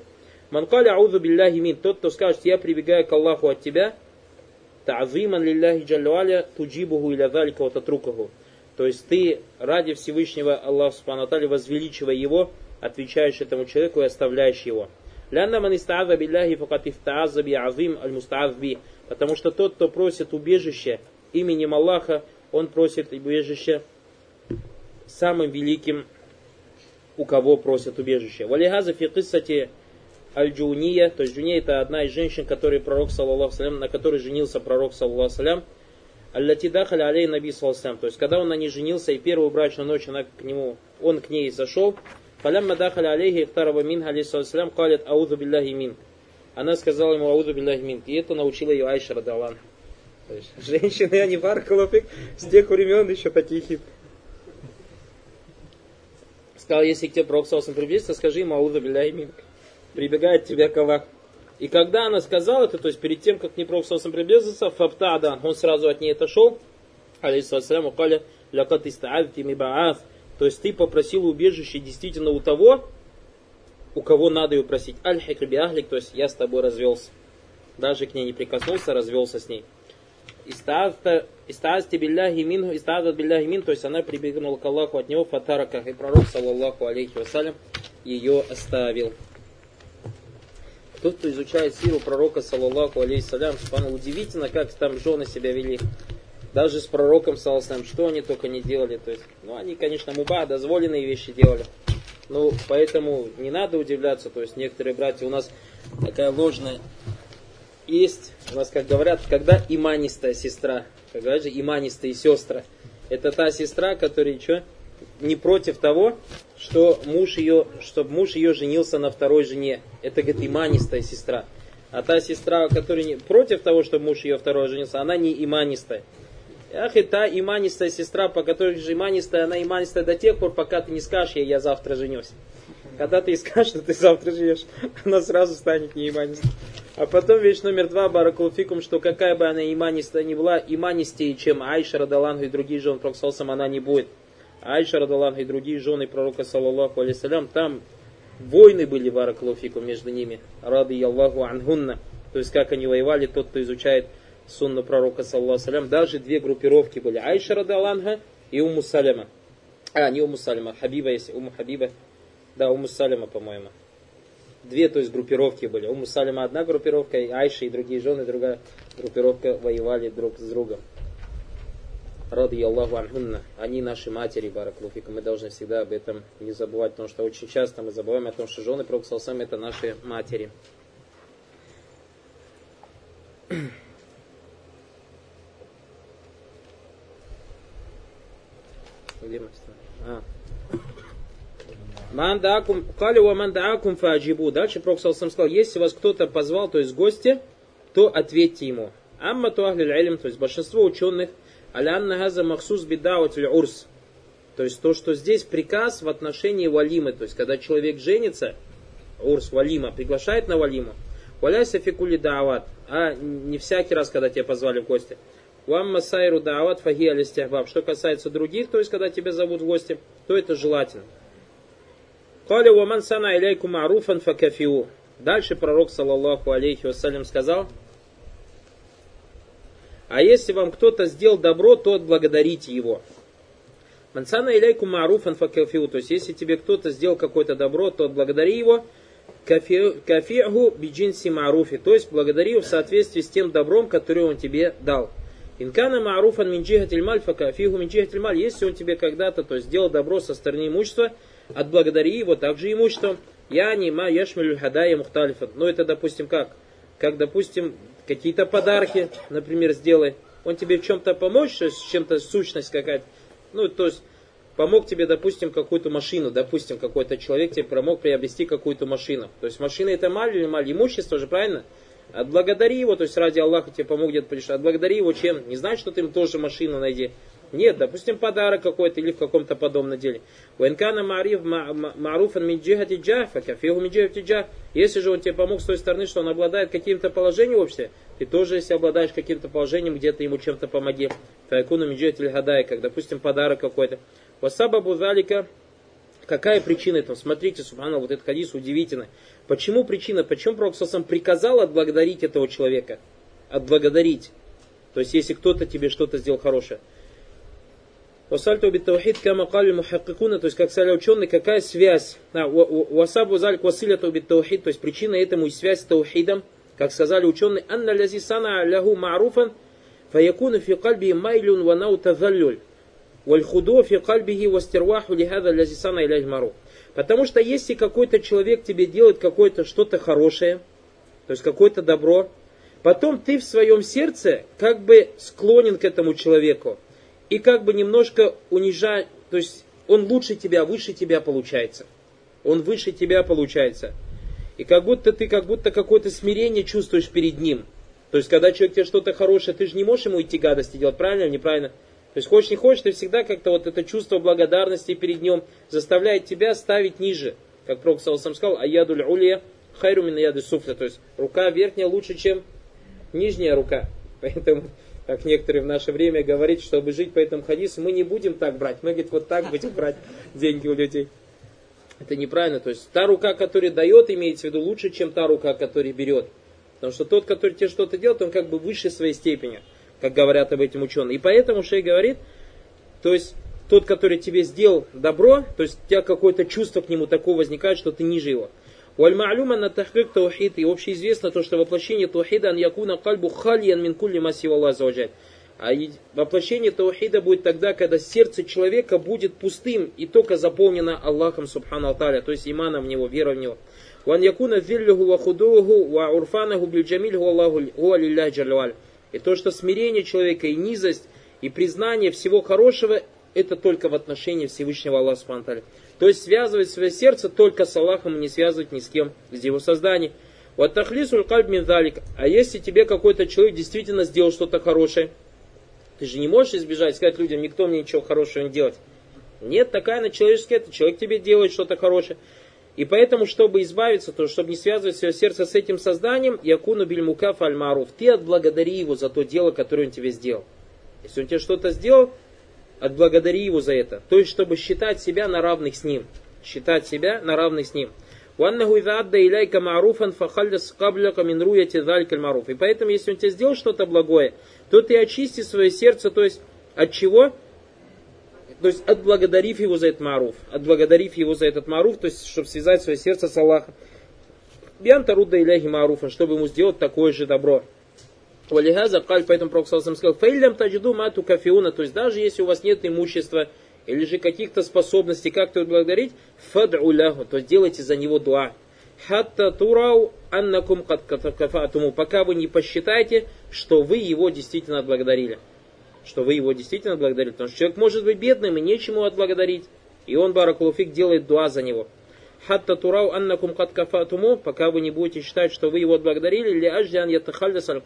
[0.49, 3.93] Манкаля аузу билляхи мин, тот, кто скажет, я прибегаю к Аллаху от тебя,
[4.85, 8.31] та'зиман лилляхи джаллуаля туджибуху иля залика wa татрукаху.
[8.77, 12.49] То есть ты ради Всевышнего Аллаха Субхану возвеличивая его,
[12.81, 14.89] отвечаешь этому человеку и оставляешь его.
[15.29, 18.79] Лянна ман истааза билляхи факат би азим аль би.
[19.07, 20.99] Потому что тот, кто просит убежище
[21.33, 23.81] именем Аллаха, он просит убежище
[25.05, 26.05] самым великим,
[27.17, 28.45] у кого просят убежище.
[28.45, 29.69] Валихаза фи киссати
[30.35, 34.59] Аль-Джуния, то есть Джуния это одна из женщин, который пророк, саллаллаху салям, на которой женился
[34.59, 35.63] пророк, саллаллаху салям.
[36.33, 37.97] Аллати дахали алей наби салсам.
[37.97, 41.21] То есть, когда он на ней женился, и первую брачную ночь она к нему, он
[41.21, 41.95] к ней зашел,
[42.43, 45.95] фалямма дахали алейхи ихтараба мин алейхиссалам, калит аузу билляхи мин.
[46.57, 48.01] Она сказала ему аузу билляхи мин.
[48.07, 49.59] И это научила ее Айша радалан.
[50.27, 53.79] То есть, женщины, они баркалафик, с тех времен еще такие хит.
[56.57, 59.31] Сказал, если к тебе Пророк приблизится, скажи ему аузу билляхи мин.
[59.93, 61.05] Прибегает тебя к Аллаху.
[61.59, 65.53] И когда она сказала это, то есть перед тем, как Непрок Сосом приблизился, фаптада, он
[65.53, 66.57] сразу от ней отошел,
[67.21, 70.03] алейхиссаляму, каля, лякат истаадти мибааз,
[70.39, 72.89] то есть ты попросил убежище действительно у того,
[73.97, 74.95] у кого надо ее просить.
[75.03, 77.09] Аль-хикр ахлик, то есть я с тобой развелся.
[77.79, 79.65] Даже к ней не прикоснулся, развелся с ней.
[80.45, 85.79] Истаазти билляхи минху, истаазат билляхи мин, то есть она прибегнула к Аллаху от него, фатарака,
[85.79, 87.55] и пророк, саллаллаху алейхи вассалям,
[88.05, 89.13] ее оставил.
[91.01, 95.79] Тот, кто изучает сиру пророка, саллаллаху алейхиссалям, субхану, удивительно, как там жены себя вели.
[96.53, 98.97] Даже с пророком, саллаллаху что они только не делали.
[98.97, 101.65] То есть, ну, они, конечно, муба, дозволенные вещи делали.
[102.29, 104.29] Ну, поэтому не надо удивляться.
[104.29, 105.49] То есть, некоторые братья у нас
[106.01, 106.79] такая ложная
[107.87, 112.63] есть, у нас, как говорят, когда иманистая сестра, как говорят же, иманистые сестры.
[113.09, 114.63] Это та сестра, которая что?
[115.21, 116.17] не против того,
[116.57, 119.81] что муж ее, чтобы муж ее женился на второй жене.
[120.01, 121.45] Это, говорит, иманистая сестра.
[121.91, 126.03] А та сестра, которая не, против того, чтобы муж ее второй женился, она не иманистая.
[126.73, 130.81] Ах, и та иманистая сестра, по которой же иманистая, она иманистая до тех пор, пока
[130.81, 132.29] ты не скажешь ей, я завтра женюсь.
[132.97, 134.65] Когда ты скажешь, что ты завтра живешь,
[135.05, 136.49] она сразу станет не иманистой.
[136.97, 141.61] А потом вещь номер два, Баракулфикум, что какая бы она иманистая ни была, иманистее, чем
[141.61, 144.07] Айша, Радалангу и другие жены Проксалсам, она не будет.
[144.61, 147.81] Айша Радаллаху и другие жены пророка, саллаллаху алейсалям, там
[148.39, 151.99] войны были, баракалуфику, между ними, рады Аллаху анхунна.
[152.33, 154.07] То есть, как они воевали, тот, кто изучает
[154.47, 157.17] сунну пророка, алейсалям, даже две группировки были.
[157.17, 158.19] Айша Радалланха
[158.51, 159.27] и Уму Саляма.
[159.93, 161.89] А, не Уму Саляма, Хабиба, если Уму Хабиба.
[162.55, 163.69] Да, Уму Саляма, по-моему.
[164.63, 165.87] Две, то есть, группировки были.
[165.87, 168.59] Уму Саляма одна группировка, и Айша и другие жены, другая
[168.97, 170.79] группировка воевали друг с другом
[172.29, 175.11] ради Аллаху анхунна, они наши матери, бараклуфика.
[175.11, 178.47] Мы должны всегда об этом не забывать, потому что очень часто мы забываем о том,
[178.47, 180.51] что жены Пророксалсам это наши матери.
[183.49, 183.69] Где мы
[189.16, 189.16] а.
[192.13, 194.51] Мандаакум, кали ва мандаакум фаджибу.
[194.51, 197.39] Дальше Пророк сказал, если вас кто-то позвал, то есть гости,
[197.93, 198.91] то ответьте ему.
[199.19, 201.29] Амма то ахлиль то есть большинство ученых–
[201.73, 203.85] Алянна газа махсус бидават урс.
[204.55, 208.55] То есть то, что здесь приказ в отношении валимы, то есть когда человек женится,
[209.21, 210.95] урс валима, приглашает на валиму,
[211.39, 215.17] валяйся фикули дават, а не всякий раз, когда тебя позвали в гости.
[215.67, 217.67] Вам сайру дават фаги алистяхбаб.
[217.67, 221.03] Что касается других, то есть когда тебя зовут в гости, то это желательно.
[222.47, 224.87] Каля ваман сана иляйку маруфан факафиу.
[225.19, 227.67] Дальше пророк, саллаллаху алейхи вассалям, сказал,
[230.09, 233.01] а если вам кто-то сделал добро, то отблагодарите его.
[234.13, 235.87] Мансана иляйку маруфан факафиу.
[235.89, 238.85] То есть, если тебе кто-то сделал какое-то добро, то отблагодари его.
[239.45, 241.77] Кафиаху биджинси маруфи.
[241.77, 245.11] То есть, благодари его в соответствии с тем добром, которое он тебе дал.
[245.59, 248.37] Инкана маруфан минджихатиль маль факафиху минджихатиль маль.
[248.37, 251.13] Если он тебе когда-то то есть, сделал добро со стороны имущества,
[251.53, 253.17] отблагодари его также имуществом.
[253.49, 255.49] Я не ма яшмилю хадая мухталифа.
[255.55, 256.51] Ну, это, допустим, как?
[256.99, 260.15] Как, допустим, какие-то подарки, например, сделай.
[260.43, 263.05] Он тебе в чем-то помочь, с чем-то сущность какая-то.
[263.53, 264.03] Ну, то есть,
[264.55, 269.29] помог тебе, допустим, какую-то машину, допустим, какой-то человек тебе помог приобрести какую-то машину.
[269.39, 270.69] То есть, машина это маль или маль?
[270.71, 271.63] Имущество же, правильно?
[272.13, 274.59] Отблагодари его, то есть, ради Аллаха тебе помог где-то путешествовать.
[274.59, 275.47] Отблагодари его чем?
[275.47, 277.11] Не значит, что ты им тоже машину найди.
[277.53, 280.21] Нет, допустим, подарок какой-то или в каком-то подобном деле.
[280.57, 284.47] Уэнкана мариф маруфан минджихати джафа, кафиху минджихати джаф.
[284.73, 287.89] Если же он тебе помог с той стороны, что он обладает каким-то положением в обществе,
[288.19, 291.09] ты тоже, если обладаешь каким-то положением, где-то ему чем-то помоги.
[291.49, 293.99] Файкуну минджихати хадай, как, допустим, подарок какой-то.
[294.41, 295.47] Васаба бузалика,
[296.25, 297.15] какая причина этого?
[297.15, 299.07] Смотрите, субхану, вот этот хадис удивительный.
[299.47, 300.23] Почему причина?
[300.23, 302.99] Почему Пророк сам приказал отблагодарить этого человека?
[303.49, 304.31] Отблагодарить.
[304.93, 306.79] То есть, если кто-то тебе что-то сделал хорошее.
[308.29, 312.17] Васальту бит-таухид кама кали мухаккикуна, то есть как сказали ученые, какая связь?
[312.33, 316.43] Васабу залик василяту бит-таухид, то есть причина этому и связь с таухидом,
[316.77, 319.53] как сказали ученые, анна лязи сана ляху маруфан,
[320.11, 322.59] фаякуна фи кальби майлюн ва нау тазаллюль.
[323.25, 326.53] Вальхудо фи кальбихи вастерваху лихада лязи сана иляхь мару.
[326.97, 330.61] Потому что если какой-то человек тебе делает какое-то что-то хорошее,
[331.27, 332.27] то есть какое-то добро,
[332.81, 336.79] потом ты в своем сердце как бы склонен к этому человеку.
[337.29, 341.85] И как бы немножко унижать, то есть он лучше тебя, выше тебя получается.
[342.43, 343.93] Он выше тебя получается.
[344.57, 347.67] И как будто ты как будто какое-то смирение чувствуешь перед ним.
[348.09, 350.97] То есть, когда человек тебе что-то хорошее, ты же не можешь ему идти гадости делать,
[350.97, 351.71] правильно или неправильно?
[352.17, 356.25] То есть, хочешь не хочешь, ты всегда как-то вот это чувство благодарности перед ним заставляет
[356.25, 357.35] тебя ставить ниже.
[357.67, 359.43] Как Пророк сам сказал, аядуль улия
[359.77, 360.73] хайру мин яды суфля.
[360.73, 362.41] То есть, рука верхняя лучше, чем
[363.13, 363.87] нижняя рука.
[364.21, 364.63] Поэтому,
[365.05, 368.57] как некоторые в наше время говорят, чтобы жить по этому хадису, мы не будем так
[368.57, 368.77] брать.
[368.81, 369.97] Мы, говорит, вот так будем брать
[370.33, 371.09] деньги у людей.
[371.99, 372.59] Это неправильно.
[372.59, 376.25] То есть, та рука, которая дает, имеется в виду, лучше, чем та рука, которая берет.
[376.79, 379.61] Потому что тот, который тебе что-то делает, он как бы выше своей степени,
[380.01, 381.15] как говорят об этом ученые.
[381.15, 382.17] И поэтому Шей говорит,
[383.01, 383.35] то есть
[383.69, 387.77] тот, который тебе сделал добро, то есть у тебя какое-то чувство к нему такое возникает,
[387.77, 388.49] что ты ниже его.
[388.97, 393.93] Вальмалюма на тахрик таухид, и общеизвестно то, что воплощение таухида ан якуна кальбу хальян мин
[393.93, 394.73] кулли масива
[395.59, 395.71] А
[396.15, 402.21] воплощение таухида будет тогда, когда сердце человека будет пустым и только заполнено Аллахом субхану Алталя,
[402.21, 403.57] то есть иманом в него, верой в него.
[404.05, 408.73] Ван якуна виллюху ва худуху ва урфанаху блюджамильху Аллаху лилляхи джалюаль.
[409.11, 411.07] И то, что смирение человека и низость,
[411.41, 413.01] и признание всего хорошего,
[413.33, 415.61] это только в отношении Всевышнего Аллаха Субхану
[415.99, 419.43] То есть связывать свое сердце только с Аллахом и не связывать ни с кем из
[419.43, 420.11] его создания.
[420.55, 421.99] Вот тахлисуль кальб миндалик.
[422.17, 425.11] А если тебе какой-то человек действительно сделал что-то хорошее,
[425.99, 428.75] ты же не можешь избежать, сказать людям, никто мне ничего хорошего не делает.
[429.39, 432.17] Нет, такая на человеческая, это человек тебе делает что-то хорошее.
[432.77, 437.33] И поэтому, чтобы избавиться, то, чтобы не связывать свое сердце с этим созданием, якуну бильмука
[437.33, 440.45] фальмаруф, ты отблагодари его за то дело, которое он тебе сделал.
[441.03, 442.11] Если он тебе что-то сделал,
[442.79, 444.03] отблагодари его за это.
[444.09, 446.05] То есть, чтобы считать себя на равных с ним.
[446.43, 447.89] Считать себя на равных с ним.
[448.37, 448.43] И
[452.53, 454.33] поэтому, если он тебе сделал что-то благое,
[454.69, 456.41] то ты очисти свое сердце, то есть
[456.75, 457.33] от чего?
[458.61, 462.47] То есть отблагодарив его за этот маруф, отблагодарив его за этот маруф, то есть чтобы
[462.47, 463.73] связать свое сердце с Аллахом.
[464.79, 467.63] Бианта рудда иляхи маруфа, чтобы ему сделать такое же добро.
[468.49, 472.63] Валихаза каль, поэтому Пророк сказал, фейлям таджиду мату кафиуна, то есть даже если у вас
[472.63, 473.49] нет имущества
[473.85, 476.13] или же каких-то способностей как-то благодарить,
[476.53, 478.53] фад'у ляху, то есть делайте за него дуа.
[479.07, 485.37] Хатта турау аннакум кафатуму, пока вы не посчитаете, что вы его действительно отблагодарили
[486.07, 487.31] что вы его действительно благодарили.
[487.31, 489.65] Потому что человек может быть бедным и нечему отблагодарить.
[490.05, 491.87] И он, баракулуфик, делает дуа за него.
[492.47, 496.67] Хатта турау аннакум кат кафатуму, пока вы не будете считать, что вы его отблагодарили, ли
[496.67, 497.81] аждиан ятахальдас аль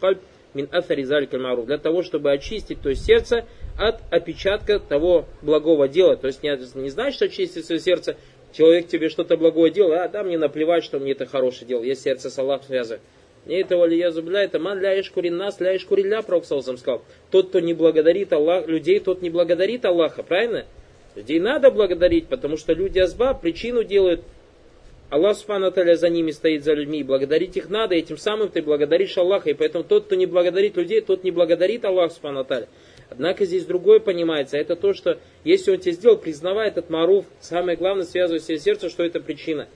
[0.54, 1.64] мин заликаль мару.
[1.64, 3.46] Для того, чтобы очистить то есть сердце
[3.78, 6.16] от опечатка того благого дела.
[6.16, 8.16] То есть не, не значит, очистить свое сердце,
[8.52, 11.82] человек тебе что-то благое делал, а да, мне наплевать, что мне это хорошее дело.
[11.82, 13.00] Я сердце с Аллахом связываю.
[13.46, 17.02] И это валиязубля, это ман ля ишкурин нас, ля ишкурилля, Пророк сказал.
[17.30, 20.64] Тот, кто не благодарит Аллах, людей, тот не благодарит Аллаха, правильно?
[21.16, 24.22] Людей надо благодарить, потому что люди азба причину делают.
[25.10, 27.02] Аллах Субхану за ними стоит за людьми.
[27.02, 29.50] Благодарить их надо, этим самым ты благодаришь Аллаха.
[29.50, 32.46] И поэтому тот, кто не благодарит людей, тот не благодарит Аллах Субхану
[33.10, 34.56] Однако здесь другое понимается.
[34.56, 38.88] Это то, что если он тебе сделал, признавай этот маруф, самое главное, связывай себе сердце,
[38.88, 39.68] что это причина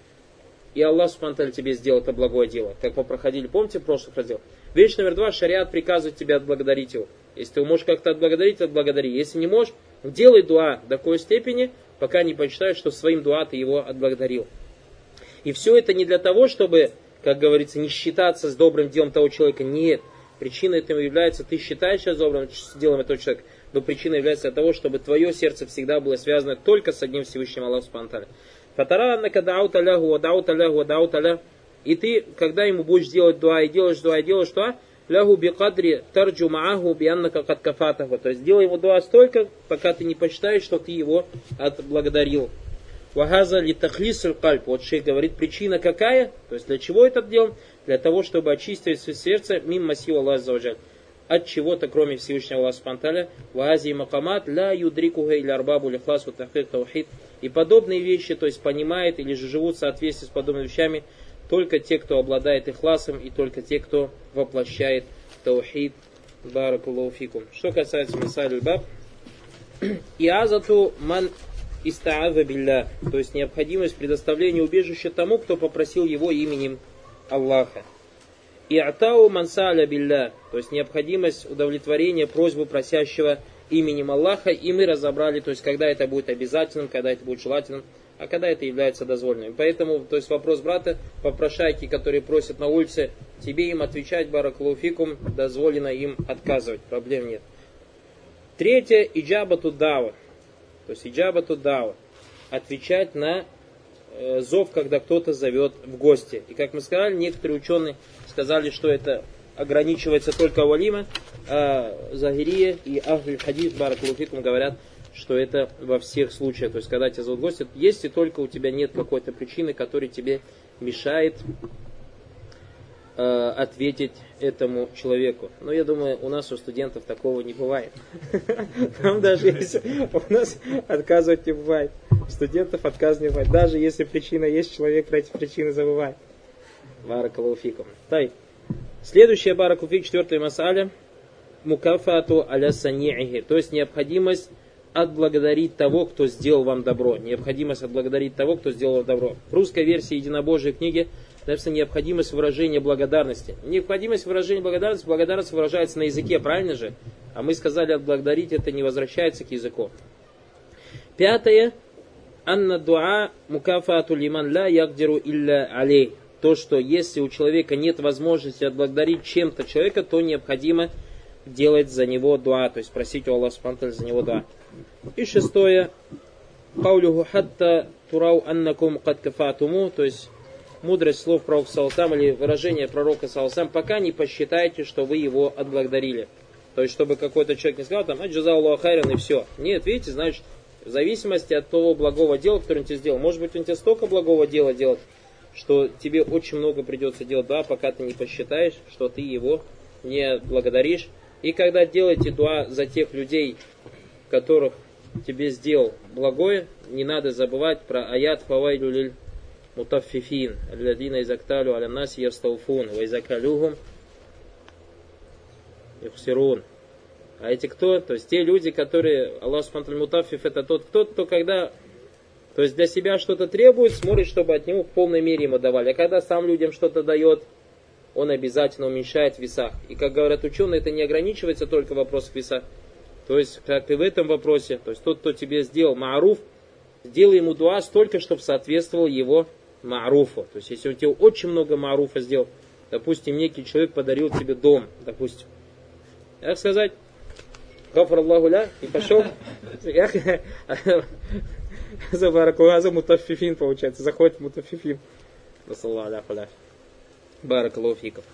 [0.77, 2.77] и Аллах Субтитры тебе сделал это благое дело.
[2.83, 4.43] Как мы проходили, помните, в прошлых разделах.
[4.75, 7.09] Вещь номер два, шариат приказывает тебе отблагодарить его.
[7.35, 9.11] Если ты можешь как-то отблагодарить, отблагодари.
[9.11, 9.73] Если не можешь,
[10.05, 14.47] делай дуа до такой степени, пока не почитаешь, что своим дуа ты его отблагодарил.
[15.45, 16.91] И все это не для того, чтобы,
[17.25, 19.65] как говорится, не считаться с добрым делом того человека.
[19.65, 20.03] Нет.
[20.39, 24.99] Причиной этому является, ты считаешь сейчас добрым делом этого человека, но причиной является того, чтобы
[24.99, 28.29] твое сердце всегда было связано только с одним Всевышним Аллахом Субтитры.
[28.77, 31.41] Фатара аннака даута лягу, даута лягу, даута ля.
[31.85, 34.77] И ты, когда ему будешь делать дуа, и делаешь дуа, и делаешь дуа,
[35.09, 38.19] лягу бикадри тарджу мааху бианнака кат кафатаху.
[38.19, 41.27] То есть делай ему дуа столько, пока ты не посчитаешь, что ты его
[41.59, 42.51] отблагодарил.
[43.15, 44.67] Вахаза ли тахлис кальп.
[44.67, 46.33] Вот шейх говорит, причина какая?
[46.51, 47.55] То есть для чего это делаем?
[47.87, 50.77] Для того, чтобы очистить свое сердце мимо сил Аллаха
[51.29, 56.69] от чего-то, кроме Всевышнего Аллаха Спанталя, в Азии Макамат, ля юдрикуха или арбабу лихлас ватахик
[56.69, 57.07] таухид.
[57.41, 61.03] И подобные вещи, то есть понимает или же живут в соответствии с подобными вещами,
[61.49, 65.05] только те, кто обладает ихласом, и только те, кто воплощает
[65.45, 65.93] таухид.
[66.45, 67.45] Баракулуфикум.
[67.53, 68.85] Что касается Мисаль Баб,
[70.19, 71.29] и азату ман
[71.85, 76.79] истааза билля, то есть необходимость предоставления убежища тому, кто попросил его именем
[77.29, 77.83] Аллаха.
[78.69, 83.39] И атау мансаля билля, то есть необходимость удовлетворения просьбы просящего
[83.71, 87.85] именем Аллаха, и мы разобрали, то есть когда это будет обязательным, когда это будет желательным,
[88.19, 89.55] а когда это является дозволенным.
[89.57, 93.11] Поэтому, то есть вопрос брата, попрошайки, которые просят на улице
[93.41, 97.43] тебе им отвечать баракулуфикум, дозволено им отказывать, проблем нет.
[98.57, 100.15] Третье, иджаба тудава.
[100.87, 101.95] То есть иджаба тудава.
[102.51, 103.45] Отвечать на
[104.13, 106.43] э, зов, когда кто-то зовет в гости.
[106.49, 107.97] И как мы сказали, некоторые ученые
[108.37, 109.25] сказали, что это
[109.57, 111.07] ограничивается только валима,
[111.49, 114.77] а Загирия и Ахль Хадис Баракулуфикум говорят,
[115.15, 116.73] что это во всех случаях.
[116.73, 120.41] То есть, когда тебя зовут гости, если только у тебя нет какой-то причины, которая тебе
[120.81, 121.37] мешает
[123.17, 125.51] э, ответить этому человеку.
[125.63, 127.93] Но я думаю, у нас, у студентов, такого не бывает.
[129.01, 130.59] Там даже если у нас
[130.89, 131.91] отказывать не бывает.
[132.29, 133.51] Студентов отказ не бывает.
[133.51, 136.17] Даже если причина есть, человек эти причины забывает.
[137.07, 137.87] Баракалуфикум.
[138.09, 138.33] Тай.
[139.03, 140.91] Следующая баракуфик, четвертая масаля.
[141.65, 143.43] Мукафату аля саниихи.
[143.43, 144.51] То есть необходимость
[144.93, 147.17] отблагодарить того, кто сделал вам добро.
[147.17, 149.37] Необходимость отблагодарить того, кто сделал вам добро.
[149.51, 151.09] В русской версии единобожьей книги
[151.47, 153.57] написано необходимость выражения благодарности.
[153.65, 156.93] Необходимость выражения благодарности, благодарность выражается на языке, правильно же?
[157.35, 159.91] А мы сказали отблагодарить, это не возвращается к языку.
[161.17, 161.73] Пятое.
[162.45, 166.15] Анна дуа мукафату лиман ла ягдиру илля алей.
[166.41, 170.91] То, что если у человека нет возможности отблагодарить чем-то человека, то необходимо
[171.47, 174.45] делать за него дуа, то есть просить у Аллаха за него дуа.
[175.17, 175.91] И шестое,
[176.83, 180.29] Каулюху хатта турау аннакум кад кафатуму, то есть
[180.83, 186.29] мудрость слов пророка Салсам или выражение пророка Салсам, пока не посчитаете, что вы его отблагодарили.
[186.75, 189.47] То есть, чтобы какой-то человек не сказал, там, аджаза Аллаху хайран и все.
[189.57, 190.43] Нет, видите, значит,
[190.85, 194.07] в зависимости от того благого дела, которое он тебе сделал, может быть, он тебе столько
[194.07, 195.01] благого дела делает,
[195.57, 199.63] что тебе очень много придется делать, да, пока ты не посчитаешь, что ты его
[200.05, 201.09] не благодаришь.
[201.43, 203.57] И когда делаете дуа за тех людей,
[204.29, 204.75] которых
[205.27, 209.13] тебе сделал благое, не надо забывать про аят фавайлю лиль
[209.77, 213.77] мутаффифин, алладина изакталю аля наси ястауфун, ва изакалюхум
[216.03, 216.63] юхсирун.
[217.41, 218.01] А эти кто?
[218.01, 221.71] То есть те люди, которые, Аллах Субтитры Мутафиф, это тот, кто, кто когда,
[222.57, 225.91] то есть для себя что-то требует, смотрит, чтобы от него в полной мере ему давали.
[225.91, 227.43] А когда сам людям что-то дает,
[228.15, 229.75] он обязательно уменьшает в весах.
[229.91, 232.65] И как говорят ученые, это не ограничивается только вопрос веса.
[233.27, 236.39] То есть, как и в этом вопросе, то есть тот, кто тебе сделал маруф,
[237.05, 239.47] сделай ему дуа столько, чтобы соответствовал его
[239.83, 240.47] маруфу.
[240.51, 242.49] То есть, если он тебе очень много маруфа сделал,
[242.91, 245.47] допустим, некий человек подарил тебе дом, допустим,
[246.41, 246.93] как сказать,
[247.93, 249.25] Гафар Аллаху ля, и пошел,
[252.13, 254.99] за баракулаза мутафифин получается, заходит мутафифин.
[257.43, 258.25] Баракалуфиков.